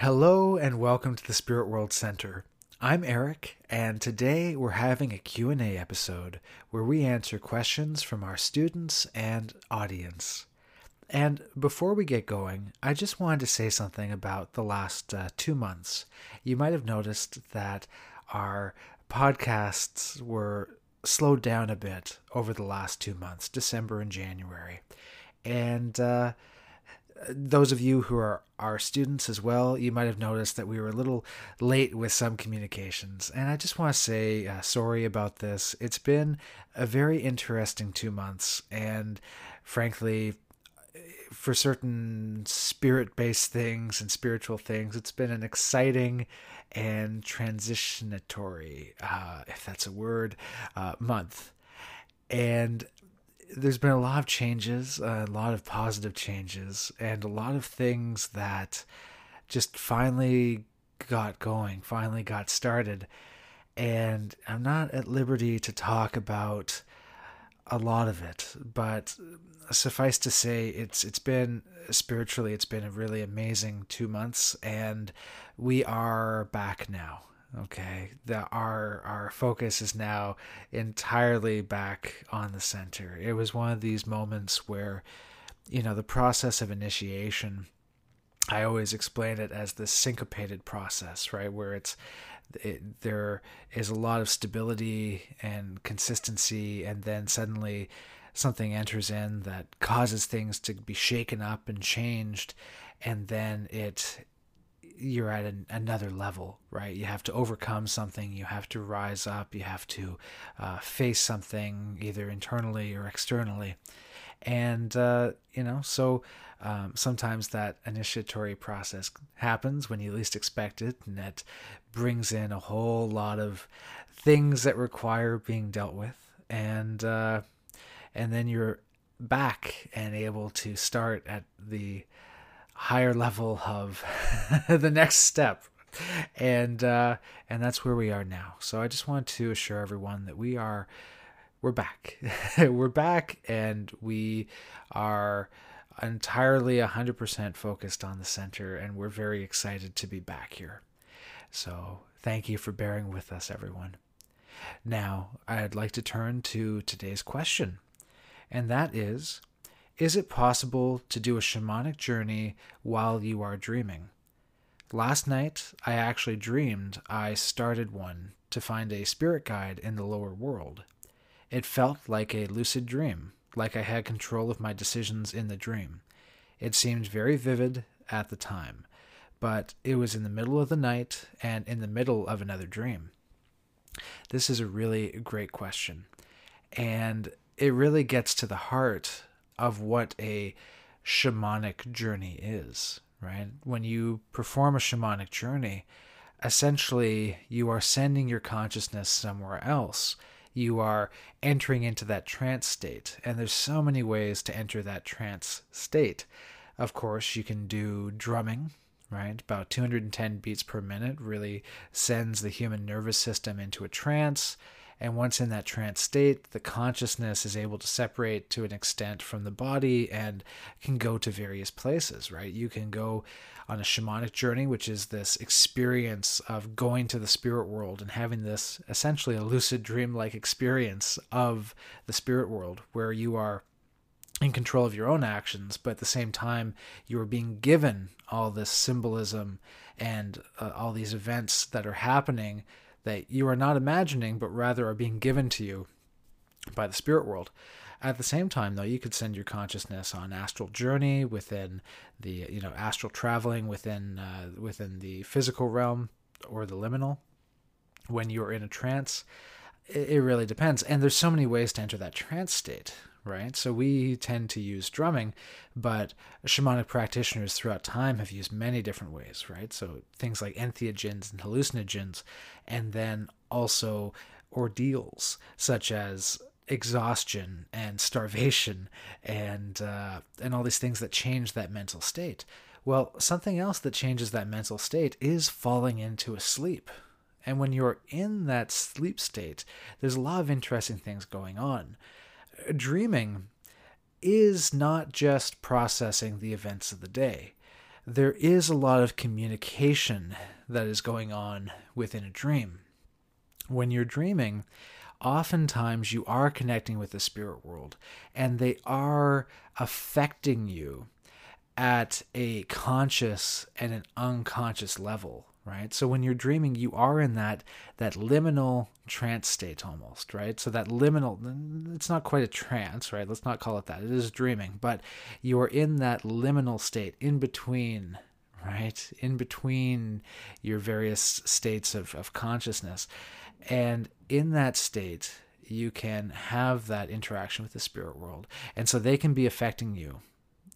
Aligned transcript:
Hello 0.00 0.56
and 0.56 0.80
welcome 0.80 1.14
to 1.14 1.26
the 1.26 1.34
Spirit 1.34 1.68
World 1.68 1.92
Center. 1.92 2.46
I'm 2.80 3.04
Eric 3.04 3.58
and 3.68 4.00
today 4.00 4.56
we're 4.56 4.70
having 4.70 5.12
a 5.12 5.18
Q&A 5.18 5.76
episode 5.76 6.40
where 6.70 6.82
we 6.82 7.04
answer 7.04 7.38
questions 7.38 8.02
from 8.02 8.24
our 8.24 8.38
students 8.38 9.06
and 9.14 9.52
audience. 9.70 10.46
And 11.10 11.42
before 11.58 11.92
we 11.92 12.06
get 12.06 12.24
going, 12.24 12.72
I 12.82 12.94
just 12.94 13.20
wanted 13.20 13.40
to 13.40 13.46
say 13.46 13.68
something 13.68 14.10
about 14.10 14.54
the 14.54 14.64
last 14.64 15.12
uh, 15.12 15.28
2 15.36 15.54
months. 15.54 16.06
You 16.44 16.56
might 16.56 16.72
have 16.72 16.86
noticed 16.86 17.50
that 17.52 17.86
our 18.32 18.72
podcasts 19.10 20.22
were 20.22 20.78
slowed 21.04 21.42
down 21.42 21.68
a 21.68 21.76
bit 21.76 22.20
over 22.34 22.54
the 22.54 22.62
last 22.62 23.02
2 23.02 23.12
months, 23.12 23.50
December 23.50 24.00
and 24.00 24.10
January. 24.10 24.80
And 25.44 26.00
uh, 26.00 26.32
those 27.28 27.72
of 27.72 27.80
you 27.80 28.02
who 28.02 28.16
are 28.16 28.42
our 28.58 28.78
students 28.78 29.28
as 29.28 29.42
well, 29.42 29.76
you 29.76 29.92
might 29.92 30.04
have 30.06 30.18
noticed 30.18 30.56
that 30.56 30.68
we 30.68 30.80
were 30.80 30.88
a 30.88 30.92
little 30.92 31.24
late 31.60 31.94
with 31.94 32.12
some 32.12 32.36
communications. 32.36 33.30
And 33.34 33.48
I 33.48 33.56
just 33.56 33.78
want 33.78 33.94
to 33.94 33.98
say 33.98 34.46
uh, 34.46 34.60
sorry 34.60 35.04
about 35.04 35.36
this. 35.36 35.76
It's 35.80 35.98
been 35.98 36.38
a 36.74 36.86
very 36.86 37.18
interesting 37.18 37.92
two 37.92 38.10
months. 38.10 38.62
And 38.70 39.20
frankly, 39.62 40.34
for 41.30 41.54
certain 41.54 42.44
spirit 42.46 43.16
based 43.16 43.52
things 43.52 44.00
and 44.00 44.10
spiritual 44.10 44.58
things, 44.58 44.96
it's 44.96 45.12
been 45.12 45.30
an 45.30 45.42
exciting 45.42 46.26
and 46.72 47.22
transitionatory, 47.22 48.92
uh, 49.02 49.42
if 49.46 49.64
that's 49.64 49.86
a 49.86 49.92
word, 49.92 50.36
uh, 50.76 50.94
month. 50.98 51.52
And 52.28 52.84
there's 53.56 53.78
been 53.78 53.90
a 53.90 54.00
lot 54.00 54.18
of 54.18 54.26
changes, 54.26 54.98
a 54.98 55.26
lot 55.28 55.54
of 55.54 55.64
positive 55.64 56.14
changes, 56.14 56.92
and 57.00 57.24
a 57.24 57.28
lot 57.28 57.54
of 57.54 57.64
things 57.64 58.28
that 58.28 58.84
just 59.48 59.76
finally 59.76 60.64
got 61.08 61.38
going, 61.38 61.80
finally 61.80 62.22
got 62.22 62.50
started. 62.50 63.06
And 63.76 64.34
I'm 64.46 64.62
not 64.62 64.90
at 64.92 65.08
liberty 65.08 65.58
to 65.60 65.72
talk 65.72 66.16
about 66.16 66.82
a 67.66 67.78
lot 67.78 68.08
of 68.08 68.22
it, 68.22 68.54
but 68.74 69.16
suffice 69.70 70.18
to 70.18 70.30
say, 70.30 70.68
it's 70.68 71.04
it's 71.04 71.18
been 71.18 71.62
spiritually, 71.90 72.52
it's 72.52 72.64
been 72.64 72.84
a 72.84 72.90
really 72.90 73.22
amazing 73.22 73.86
two 73.88 74.08
months, 74.08 74.56
and 74.62 75.12
we 75.56 75.84
are 75.84 76.46
back 76.46 76.88
now 76.88 77.22
okay 77.58 78.12
that 78.26 78.48
our 78.52 79.02
our 79.04 79.30
focus 79.30 79.82
is 79.82 79.94
now 79.94 80.36
entirely 80.72 81.60
back 81.60 82.24
on 82.30 82.52
the 82.52 82.60
center. 82.60 83.18
It 83.20 83.32
was 83.32 83.52
one 83.52 83.72
of 83.72 83.80
these 83.80 84.06
moments 84.06 84.68
where 84.68 85.02
you 85.68 85.82
know 85.82 85.94
the 85.94 86.02
process 86.02 86.60
of 86.60 86.70
initiation 86.70 87.66
i 88.48 88.62
always 88.62 88.92
explain 88.92 89.38
it 89.38 89.52
as 89.52 89.74
the 89.74 89.86
syncopated 89.86 90.64
process 90.64 91.32
right? 91.32 91.52
Where 91.52 91.74
it's 91.74 91.96
it, 92.62 93.00
there 93.02 93.42
is 93.74 93.88
a 93.88 93.94
lot 93.94 94.20
of 94.20 94.28
stability 94.28 95.22
and 95.42 95.82
consistency 95.82 96.84
and 96.84 97.04
then 97.04 97.28
suddenly 97.28 97.88
something 98.32 98.74
enters 98.74 99.10
in 99.10 99.42
that 99.42 99.78
causes 99.80 100.26
things 100.26 100.58
to 100.60 100.74
be 100.74 100.94
shaken 100.94 101.40
up 101.40 101.68
and 101.68 101.80
changed 101.80 102.54
and 103.04 103.28
then 103.28 103.68
it 103.70 104.26
you're 105.00 105.30
at 105.30 105.44
an, 105.44 105.66
another 105.70 106.10
level, 106.10 106.58
right? 106.70 106.94
You 106.94 107.06
have 107.06 107.22
to 107.24 107.32
overcome 107.32 107.86
something, 107.86 108.32
you 108.32 108.44
have 108.44 108.68
to 108.70 108.80
rise 108.80 109.26
up, 109.26 109.54
you 109.54 109.62
have 109.62 109.86
to 109.88 110.18
uh, 110.58 110.78
face 110.78 111.20
something 111.20 111.98
either 112.00 112.28
internally 112.28 112.94
or 112.94 113.06
externally. 113.06 113.76
And, 114.42 114.94
uh, 114.96 115.32
you 115.52 115.62
know, 115.64 115.80
so 115.82 116.22
um, 116.62 116.92
sometimes 116.94 117.48
that 117.48 117.78
initiatory 117.86 118.54
process 118.54 119.10
happens 119.34 119.88
when 119.88 120.00
you 120.00 120.12
least 120.12 120.36
expect 120.36 120.82
it, 120.82 120.96
and 121.06 121.16
that 121.18 121.42
brings 121.92 122.32
in 122.32 122.52
a 122.52 122.58
whole 122.58 123.08
lot 123.08 123.38
of 123.38 123.66
things 124.12 124.62
that 124.62 124.76
require 124.76 125.38
being 125.38 125.70
dealt 125.70 125.94
with. 125.94 126.16
And, 126.48 127.02
uh, 127.04 127.42
and 128.14 128.32
then 128.32 128.48
you're 128.48 128.80
back 129.18 129.88
and 129.94 130.14
able 130.14 130.50
to 130.50 130.76
start 130.76 131.26
at 131.26 131.44
the 131.58 132.04
higher 132.80 133.12
level 133.12 133.60
of 133.66 134.02
the 134.68 134.90
next 134.90 135.16
step. 135.16 135.64
And 136.36 136.82
uh, 136.82 137.16
and 137.48 137.62
that's 137.62 137.84
where 137.84 137.94
we 137.94 138.10
are 138.10 138.24
now. 138.24 138.54
So 138.58 138.80
i 138.80 138.88
just 138.88 139.06
want 139.06 139.26
to 139.26 139.50
assure 139.50 139.80
everyone 139.80 140.24
that 140.24 140.38
we 140.38 140.56
are 140.56 140.88
we're 141.60 141.72
back. 141.72 142.16
We're 142.58 142.88
back 142.88 143.38
and 143.46 143.92
we 144.00 144.46
are 144.92 145.50
entirely 146.00 146.78
100% 146.78 147.54
focused 147.54 148.02
on 148.02 148.18
the 148.18 148.24
center 148.24 148.76
and 148.76 148.96
we're 148.96 149.10
very 149.10 149.42
excited 149.42 149.94
to 149.96 150.06
be 150.06 150.20
back 150.20 150.54
here. 150.54 150.80
So 151.50 152.00
thank 152.16 152.48
you 152.48 152.56
for 152.56 152.72
bearing 152.72 153.10
with 153.10 153.30
us 153.30 153.50
everyone. 153.50 153.96
Now 154.86 155.38
i'd 155.46 155.74
like 155.74 155.92
to 155.92 156.02
turn 156.02 156.40
to 156.42 156.80
today's 156.80 157.20
question. 157.20 157.78
And 158.50 158.70
that 158.70 158.94
is 158.94 159.42
is 160.00 160.16
it 160.16 160.30
possible 160.30 161.02
to 161.10 161.20
do 161.20 161.36
a 161.36 161.40
shamanic 161.40 161.98
journey 161.98 162.56
while 162.82 163.22
you 163.22 163.42
are 163.42 163.58
dreaming? 163.58 164.08
Last 164.94 165.28
night, 165.28 165.72
I 165.84 165.92
actually 165.92 166.36
dreamed 166.36 167.02
I 167.06 167.34
started 167.34 167.90
one 167.90 168.32
to 168.48 168.62
find 168.62 168.90
a 168.92 169.04
spirit 169.04 169.44
guide 169.44 169.78
in 169.78 169.96
the 169.96 170.04
lower 170.04 170.32
world. 170.32 170.84
It 171.50 171.66
felt 171.66 172.08
like 172.08 172.34
a 172.34 172.46
lucid 172.46 172.86
dream, 172.86 173.34
like 173.54 173.76
I 173.76 173.82
had 173.82 174.06
control 174.06 174.50
of 174.50 174.58
my 174.58 174.72
decisions 174.72 175.34
in 175.34 175.48
the 175.48 175.56
dream. 175.56 176.00
It 176.58 176.74
seemed 176.74 177.06
very 177.06 177.36
vivid 177.36 177.84
at 178.10 178.30
the 178.30 178.36
time, 178.36 178.86
but 179.38 179.74
it 179.84 179.96
was 179.96 180.14
in 180.14 180.22
the 180.22 180.30
middle 180.30 180.58
of 180.58 180.70
the 180.70 180.76
night 180.76 181.26
and 181.42 181.68
in 181.68 181.80
the 181.80 181.86
middle 181.86 182.26
of 182.26 182.40
another 182.40 182.66
dream. 182.66 183.10
This 184.30 184.48
is 184.48 184.60
a 184.60 184.66
really 184.66 185.10
great 185.22 185.52
question, 185.52 186.06
and 186.72 187.32
it 187.58 187.74
really 187.74 188.02
gets 188.02 188.34
to 188.36 188.46
the 188.46 188.56
heart 188.56 189.24
of 189.60 189.80
what 189.80 190.14
a 190.18 190.54
shamanic 191.04 191.92
journey 191.92 192.40
is, 192.42 193.00
right? 193.20 193.48
When 193.62 193.84
you 193.84 194.20
perform 194.32 194.74
a 194.74 194.78
shamanic 194.78 195.30
journey, 195.30 195.84
essentially 196.42 197.38
you 197.48 197.68
are 197.68 197.80
sending 197.80 198.28
your 198.28 198.40
consciousness 198.40 199.08
somewhere 199.08 199.62
else. 199.62 200.16
You 200.54 200.80
are 200.80 201.10
entering 201.42 201.82
into 201.82 202.04
that 202.06 202.26
trance 202.26 202.66
state. 202.66 203.18
And 203.24 203.38
there's 203.38 203.52
so 203.52 203.82
many 203.82 204.02
ways 204.02 204.42
to 204.44 204.56
enter 204.56 204.82
that 204.82 205.04
trance 205.04 205.62
state. 205.70 206.24
Of 206.78 206.92
course, 206.94 207.36
you 207.36 207.44
can 207.44 207.66
do 207.66 208.10
drumming, 208.10 208.70
right? 209.10 209.40
About 209.40 209.70
210 209.70 210.38
beats 210.38 210.62
per 210.62 210.80
minute 210.80 211.20
really 211.20 211.62
sends 211.92 212.40
the 212.40 212.48
human 212.48 212.86
nervous 212.86 213.18
system 213.18 213.60
into 213.60 213.84
a 213.84 213.88
trance. 213.88 214.56
And 215.00 215.16
once 215.16 215.40
in 215.40 215.48
that 215.48 215.64
trance 215.64 216.00
state, 216.00 216.50
the 216.50 216.60
consciousness 216.60 217.46
is 217.46 217.56
able 217.56 217.78
to 217.78 217.86
separate 217.86 218.50
to 218.50 218.64
an 218.64 218.72
extent 218.72 219.22
from 219.22 219.44
the 219.44 219.50
body 219.50 220.12
and 220.12 220.44
can 220.82 220.98
go 220.98 221.16
to 221.16 221.30
various 221.30 221.70
places, 221.70 222.30
right? 222.30 222.52
You 222.52 222.68
can 222.68 222.90
go 222.90 223.24
on 223.66 223.80
a 223.80 223.84
shamanic 223.84 224.32
journey, 224.32 224.66
which 224.66 224.88
is 224.88 225.06
this 225.06 225.36
experience 225.36 226.40
of 226.48 226.76
going 226.76 227.08
to 227.08 227.18
the 227.18 227.26
spirit 227.26 227.66
world 227.66 228.02
and 228.02 228.10
having 228.10 228.42
this 228.42 228.80
essentially 228.88 229.36
a 229.36 229.42
lucid 229.42 229.82
dream 229.82 230.14
like 230.14 230.34
experience 230.34 231.18
of 231.32 231.74
the 232.06 232.12
spirit 232.12 232.50
world 232.50 232.82
where 232.92 233.12
you 233.12 233.36
are 233.36 233.62
in 234.40 234.52
control 234.52 234.84
of 234.84 234.94
your 234.94 235.08
own 235.08 235.22
actions, 235.22 235.76
but 235.76 235.90
at 235.90 235.98
the 235.98 236.04
same 236.04 236.32
time, 236.32 236.74
you 237.06 237.20
are 237.20 237.26
being 237.26 237.58
given 237.60 238.08
all 238.28 238.50
this 238.50 238.70
symbolism 238.70 239.58
and 239.98 240.42
uh, 240.58 240.70
all 240.74 240.92
these 240.92 241.12
events 241.14 241.66
that 241.66 241.86
are 241.86 241.92
happening 241.92 242.64
that 243.04 243.30
you 243.30 243.46
are 243.48 243.56
not 243.56 243.76
imagining, 243.76 244.38
but 244.38 244.48
rather 244.48 244.88
are 244.88 244.94
being 244.94 245.18
given 245.18 245.48
to 245.50 245.64
you 245.64 245.86
by 246.74 246.86
the 246.86 246.94
spirit 246.94 247.26
world. 247.26 247.50
At 248.02 248.16
the 248.16 248.24
same 248.24 248.48
time, 248.48 248.76
though, 248.76 248.82
you 248.82 248.98
could 248.98 249.12
send 249.12 249.34
your 249.34 249.44
consciousness 249.44 250.14
on 250.14 250.32
astral 250.32 250.70
journey 250.70 251.24
within 251.24 251.82
the, 252.18 252.46
you 252.48 252.60
know, 252.60 252.72
astral 252.76 253.10
traveling 253.10 253.68
within 253.68 254.18
uh, 254.18 254.50
within 254.58 255.00
the 255.00 255.22
physical 255.22 255.68
realm 255.68 256.08
or 256.48 256.64
the 256.64 256.76
liminal 256.76 257.18
when 258.08 258.30
you're 258.30 258.52
in 258.52 258.62
a 258.62 258.68
trance. 258.68 259.24
It, 259.86 260.10
it 260.10 260.22
really 260.22 260.46
depends, 260.46 260.82
and 260.82 261.02
there's 261.02 261.16
so 261.16 261.30
many 261.30 261.46
ways 261.46 261.74
to 261.74 261.82
enter 261.82 261.98
that 261.98 262.14
trance 262.14 262.54
state 262.54 262.94
right? 263.24 263.54
So 263.56 263.72
we 263.72 264.16
tend 264.16 264.50
to 264.50 264.60
use 264.60 264.90
drumming, 264.90 265.34
but 265.76 266.14
shamanic 266.46 266.86
practitioners 266.86 267.54
throughout 267.54 267.84
time 267.84 268.18
have 268.18 268.30
used 268.30 268.52
many 268.52 268.82
different 268.82 269.12
ways, 269.12 269.46
right? 269.48 269.72
So 269.72 270.02
things 270.16 270.40
like 270.40 270.54
entheogens 270.56 271.30
and 271.30 271.40
hallucinogens, 271.40 272.22
and 272.66 272.92
then 272.92 273.28
also 273.50 274.12
ordeals 274.52 275.38
such 275.56 275.92
as 275.92 276.40
exhaustion 276.68 277.66
and 277.72 278.00
starvation 278.00 278.88
and 279.24 279.82
uh, 279.82 280.20
and 280.40 280.54
all 280.54 280.62
these 280.62 280.78
things 280.78 281.00
that 281.00 281.12
change 281.12 281.52
that 281.52 281.70
mental 281.70 282.00
state. 282.00 282.44
Well, 282.84 283.12
something 283.18 283.58
else 283.58 283.78
that 283.80 283.92
changes 283.92 284.30
that 284.30 284.48
mental 284.48 284.78
state 284.78 285.16
is 285.20 285.48
falling 285.48 285.98
into 285.98 286.34
a 286.34 286.40
sleep. 286.40 286.90
And 287.44 287.58
when 287.58 287.72
you're 287.72 287.98
in 288.08 288.46
that 288.46 288.70
sleep 288.70 289.18
state, 289.18 289.64
there's 290.00 290.14
a 290.14 290.20
lot 290.20 290.40
of 290.40 290.50
interesting 290.50 290.98
things 290.98 291.24
going 291.24 291.58
on 291.58 291.96
dreaming 292.76 293.48
is 294.22 294.74
not 294.74 295.12
just 295.12 295.62
processing 295.62 296.40
the 296.40 296.52
events 296.52 296.92
of 296.92 297.00
the 297.00 297.08
day. 297.08 297.54
there 298.06 298.32
is 298.32 298.68
a 298.68 298.74
lot 298.74 299.02
of 299.02 299.14
communication 299.14 300.34
that 300.68 300.86
is 300.86 301.00
going 301.00 301.32
on 301.32 301.70
within 301.94 302.24
a 302.24 302.30
dream. 302.30 302.80
When 303.68 303.90
you're 303.90 304.04
dreaming, 304.04 304.64
oftentimes 305.20 306.12
you 306.12 306.24
are 306.24 306.50
connecting 306.50 306.98
with 306.98 307.10
the 307.10 307.20
spirit 307.20 307.64
world 307.64 307.96
and 308.34 308.58
they 308.58 308.78
are 308.84 309.46
affecting 309.78 310.66
you 310.68 311.06
at 311.76 312.22
a 312.34 312.62
conscious 312.64 313.66
and 313.78 313.92
an 313.92 314.04
unconscious 314.16 314.98
level 314.98 315.46
right? 315.70 315.94
So 315.94 316.08
when 316.08 316.22
you're 316.22 316.34
dreaming 316.34 316.74
you 316.74 316.92
are 316.92 317.20
in 317.20 317.34
that 317.34 317.62
that 317.98 318.14
liminal 318.14 318.88
trance 319.06 319.48
state 319.48 319.86
almost 319.86 320.34
right? 320.34 320.58
So 320.58 320.70
that 320.70 320.88
liminal 320.88 321.94
it's 321.94 322.08
not 322.08 322.24
quite 322.24 322.42
a 322.42 322.48
trance 322.48 323.12
right? 323.12 323.28
Let's 323.28 323.44
not 323.44 323.60
call 323.60 323.78
it 323.78 323.86
that. 323.86 324.02
It 324.02 324.10
is 324.10 324.30
dreaming 324.30 324.78
but 324.80 325.00
you 325.40 325.60
are 325.60 325.68
in 325.68 325.96
that 325.96 326.22
liminal 326.22 326.80
state 326.80 327.14
in 327.20 327.38
between 327.38 328.18
right? 328.64 329.10
In 329.20 329.36
between 329.36 330.22
your 330.60 330.78
various 330.78 331.40
states 331.46 331.94
of, 331.94 332.14
of 332.14 332.32
consciousness. 332.32 333.08
And 333.68 334.08
in 334.28 334.50
that 334.50 334.76
state 334.76 335.40
you 335.64 335.92
can 335.92 336.30
have 336.30 336.88
that 336.88 337.10
interaction 337.10 337.64
with 337.64 337.72
the 337.72 337.80
spirit 337.80 338.16
world. 338.16 338.48
And 338.74 338.88
so 338.88 338.98
they 338.98 339.16
can 339.16 339.34
be 339.34 339.46
affecting 339.46 339.94
you 339.94 340.20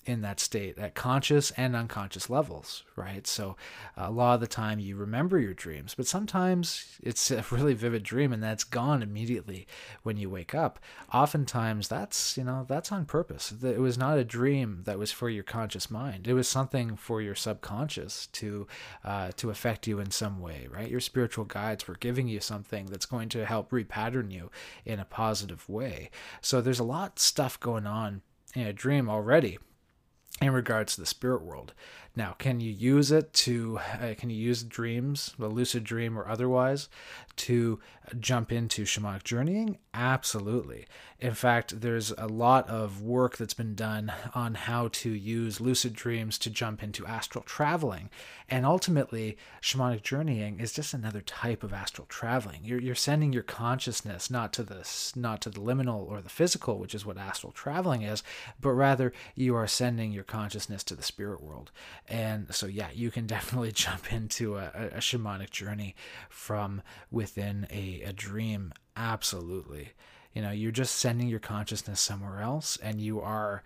in 0.07 0.23
that 0.23 0.41
state 0.41 0.79
at 0.79 0.95
conscious 0.95 1.51
and 1.53 1.75
unconscious 1.75 2.29
levels, 2.29 2.85
right? 2.97 3.27
So 3.27 3.57
a 3.97 4.11
lot 4.11 4.35
of 4.35 4.41
the 4.41 4.47
time 4.47 4.79
you 4.79 4.97
remember 4.97 5.39
your 5.39 5.55
dreams, 5.55 5.95
but 5.95 6.07
sometimes 6.07 6.99
it's 7.03 7.31
a 7.31 7.45
really 7.51 7.75
vivid 7.75 8.03
dream 8.03 8.33
and 8.33 8.43
that's 8.43 8.65
gone 8.65 9.03
immediately 9.03 9.67
when 10.03 10.17
you 10.17 10.29
wake 10.29 10.55
up. 10.55 10.79
Oftentimes 11.13 11.89
that's, 11.89 12.37
you 12.37 12.45
know, 12.45 12.65
that's 12.69 12.93
on 12.93 13.07
purpose. 13.07 13.53
It 13.63 13.81
was 13.81 13.99
not 13.99 14.19
a 14.19 14.25
dream 14.25 14.83
that 14.85 14.99
was 14.99 15.13
for 15.13 15.29
your 15.29 15.45
conscious 15.45 15.91
mind. 15.91 16.29
It 16.29 16.35
was 16.35 16.49
something 16.49 16.97
for 16.97 17.23
your 17.23 17.35
subconscious 17.35 18.27
to 18.29 18.67
uh, 19.05 19.31
to 19.37 19.51
affect 19.51 19.87
you 19.87 19.99
in 20.01 20.11
some 20.11 20.41
way, 20.41 20.69
right? 20.71 20.91
Your 20.91 21.01
spiritual 21.01 21.45
guides 21.45 21.89
were 21.89 21.97
giving 21.97 22.29
you 22.29 22.41
something 22.41 22.87
that's 22.87 23.07
going 23.07 23.29
to 23.31 23.47
help 23.47 23.71
repattern 23.71 24.31
you 24.31 24.51
in 24.85 25.01
a 25.01 25.05
positive 25.05 25.69
way. 25.69 26.11
So 26.41 26.61
there's 26.61 26.79
a 26.79 26.85
lot 26.85 27.13
of 27.13 27.19
stuff 27.19 27.59
going 27.61 27.87
on 27.87 28.23
in 28.55 28.67
a 28.67 28.73
dream 28.73 29.09
already 29.09 29.59
in 30.45 30.53
regards 30.53 30.95
to 30.95 31.01
the 31.01 31.07
spirit 31.07 31.43
world. 31.43 31.75
Now, 32.17 32.37
can 32.39 32.61
you 32.61 32.71
use 32.71 33.11
it 33.11 33.33
to, 33.33 33.79
uh, 34.01 34.15
can 34.17 34.31
you 34.31 34.37
use 34.37 34.63
dreams, 34.63 35.35
a 35.41 35.47
lucid 35.47 35.83
dream 35.83 36.17
or 36.17 36.29
otherwise, 36.29 36.89
to 37.37 37.81
jump 38.21 38.53
into 38.53 38.85
shamanic 38.85 39.25
journeying? 39.25 39.79
Absolutely. 39.93 40.87
In 41.19 41.35
fact, 41.35 41.81
there's 41.81 42.13
a 42.19 42.27
lot 42.27 42.69
of 42.69 43.01
work 43.01 43.37
that's 43.37 43.55
been 43.55 43.75
done 43.75 44.13
on 44.35 44.55
how 44.55 44.89
to 44.89 45.11
use 45.11 45.61
lucid 45.61 45.95
dreams 45.95 46.39
to 46.41 46.51
jump 46.51 46.83
into 46.83 47.07
astral 47.07 47.43
traveling. 47.45 48.11
And 48.49 48.67
ultimately, 48.67 49.39
shamanic 49.63 50.03
journeying 50.03 50.61
is 50.61 50.73
just 50.73 50.93
another 50.93 51.23
type 51.23 51.63
of 51.63 51.73
astral 51.73 52.07
traveling. 52.09 52.61
You're, 52.63 52.81
you're 52.81 52.95
sending 52.95 53.33
your 53.33 53.43
consciousness 53.43 54.31
not 54.31 54.53
to 54.53 54.63
the 54.63 54.87
not 55.17 55.41
to 55.43 55.51
the 55.51 55.61
liminal 55.61 56.07
or 56.09 56.21
the 56.21 56.29
physical, 56.29 56.79
which 56.79 56.95
is 56.95 57.07
what 57.07 57.17
astral 57.17 57.53
traveling 57.53 58.03
is, 58.03 58.23
but 58.61 58.73
rather 58.73 59.13
you 59.35 59.55
are 59.57 59.67
sending 59.67 60.13
your 60.13 60.25
consciousness 60.25 60.85
to 60.85 60.95
the 60.95 61.03
spirit 61.03 61.43
world. 61.43 61.71
And 62.09 62.55
so, 62.55 62.67
yeah, 62.67 62.89
you 62.93 63.11
can 63.11 63.27
definitely 63.29 63.73
jump 63.73 64.13
into 64.13 64.57
a, 64.57 64.71
a 64.95 64.99
shamanic 64.99 65.51
journey 65.51 65.95
from 66.29 66.83
within 67.11 67.67
a, 67.71 68.03
a 68.03 68.13
dream. 68.13 68.73
Absolutely. 68.97 69.91
You 70.33 70.43
know, 70.43 70.51
you're 70.51 70.73
just 70.73 70.97
sending 70.97 71.29
your 71.29 71.41
consciousness 71.41 72.01
somewhere 72.01 72.41
else 72.41 72.77
and 72.83 73.01
you 73.01 73.21
are 73.21 73.63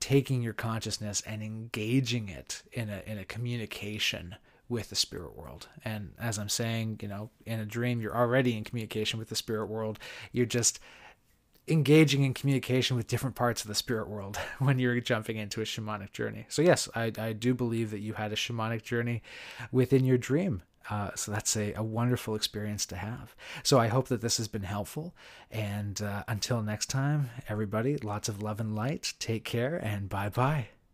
taking 0.00 0.42
your 0.42 0.52
consciousness 0.52 1.22
and 1.26 1.42
engaging 1.42 2.28
it 2.28 2.62
in 2.72 2.88
a, 2.88 3.02
in 3.06 3.18
a 3.18 3.24
communication 3.24 4.36
with 4.68 4.90
the 4.90 4.96
spirit 4.96 5.36
world. 5.36 5.68
And 5.84 6.12
as 6.18 6.38
I'm 6.38 6.48
saying, 6.48 7.00
you 7.02 7.08
know, 7.08 7.30
in 7.44 7.60
a 7.60 7.66
dream, 7.66 8.00
you're 8.00 8.16
already 8.16 8.56
in 8.56 8.64
communication 8.64 9.18
with 9.18 9.28
the 9.28 9.36
spirit 9.36 9.66
world. 9.66 9.98
You're 10.32 10.46
just 10.46 10.80
engaging 11.68 12.22
in 12.22 12.34
communication 12.34 12.96
with 12.96 13.08
different 13.08 13.36
parts 13.36 13.62
of 13.62 13.68
the 13.68 13.74
spirit 13.74 14.08
world 14.08 14.36
when 14.58 14.78
you're 14.78 15.00
jumping 15.00 15.36
into 15.36 15.60
a 15.60 15.64
shamanic 15.64 16.12
journey. 16.12 16.46
So, 16.48 16.62
yes, 16.62 16.88
I, 16.94 17.12
I 17.18 17.32
do 17.32 17.54
believe 17.54 17.90
that 17.90 18.00
you 18.00 18.14
had 18.14 18.32
a 18.32 18.36
shamanic 18.36 18.82
journey 18.82 19.22
within 19.72 20.04
your 20.04 20.18
dream. 20.18 20.62
Uh, 20.88 21.10
so 21.16 21.32
that's 21.32 21.56
a, 21.56 21.72
a 21.74 21.82
wonderful 21.82 22.34
experience 22.34 22.86
to 22.86 22.96
have. 22.96 23.34
So 23.62 23.78
I 23.78 23.88
hope 23.88 24.08
that 24.08 24.20
this 24.20 24.36
has 24.36 24.48
been 24.48 24.62
helpful. 24.62 25.14
And 25.50 26.00
uh, 26.00 26.22
until 26.28 26.62
next 26.62 26.86
time, 26.86 27.30
everybody, 27.48 27.96
lots 27.96 28.28
of 28.28 28.42
love 28.42 28.60
and 28.60 28.74
light. 28.74 29.14
Take 29.18 29.44
care 29.44 29.76
and 29.76 30.08
bye 30.08 30.28
bye. 30.28 30.68